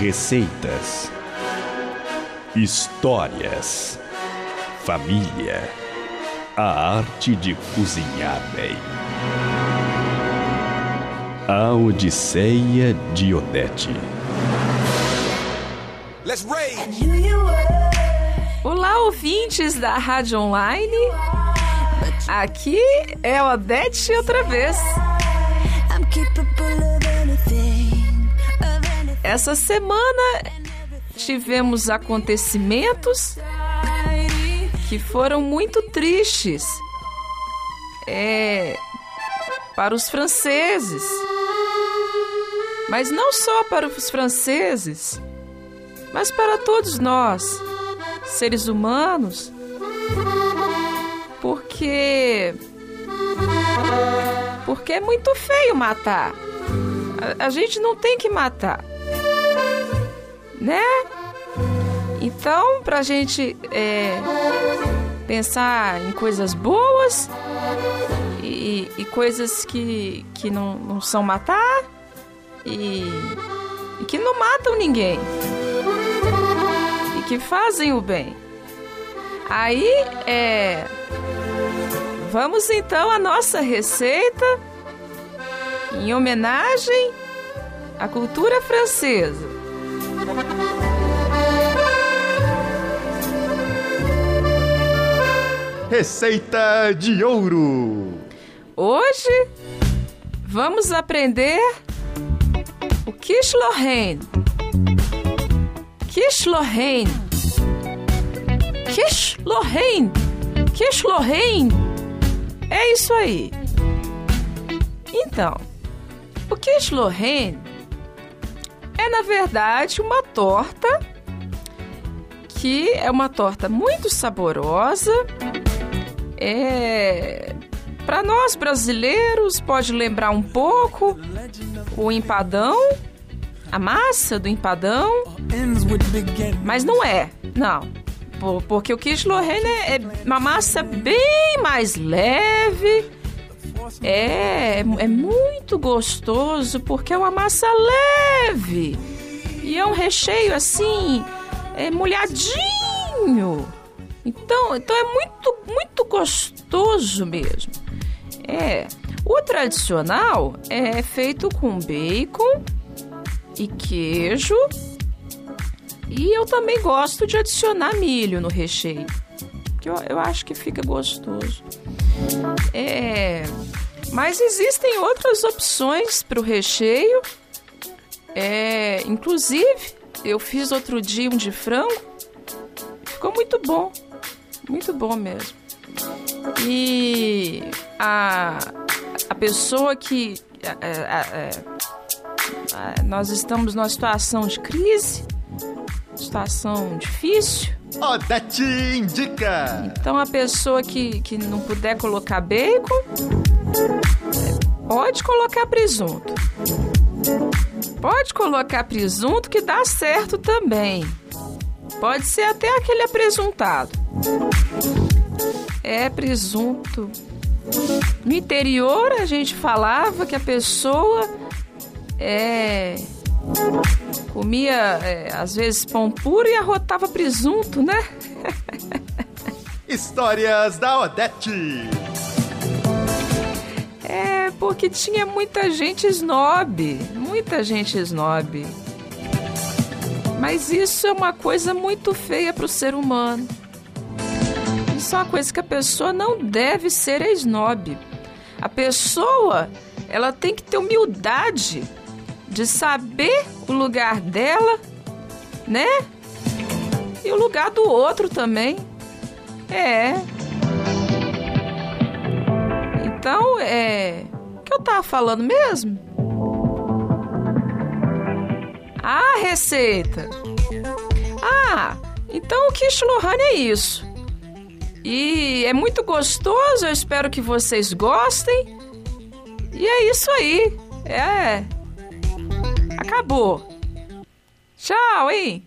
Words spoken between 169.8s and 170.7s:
Que eu, eu acho que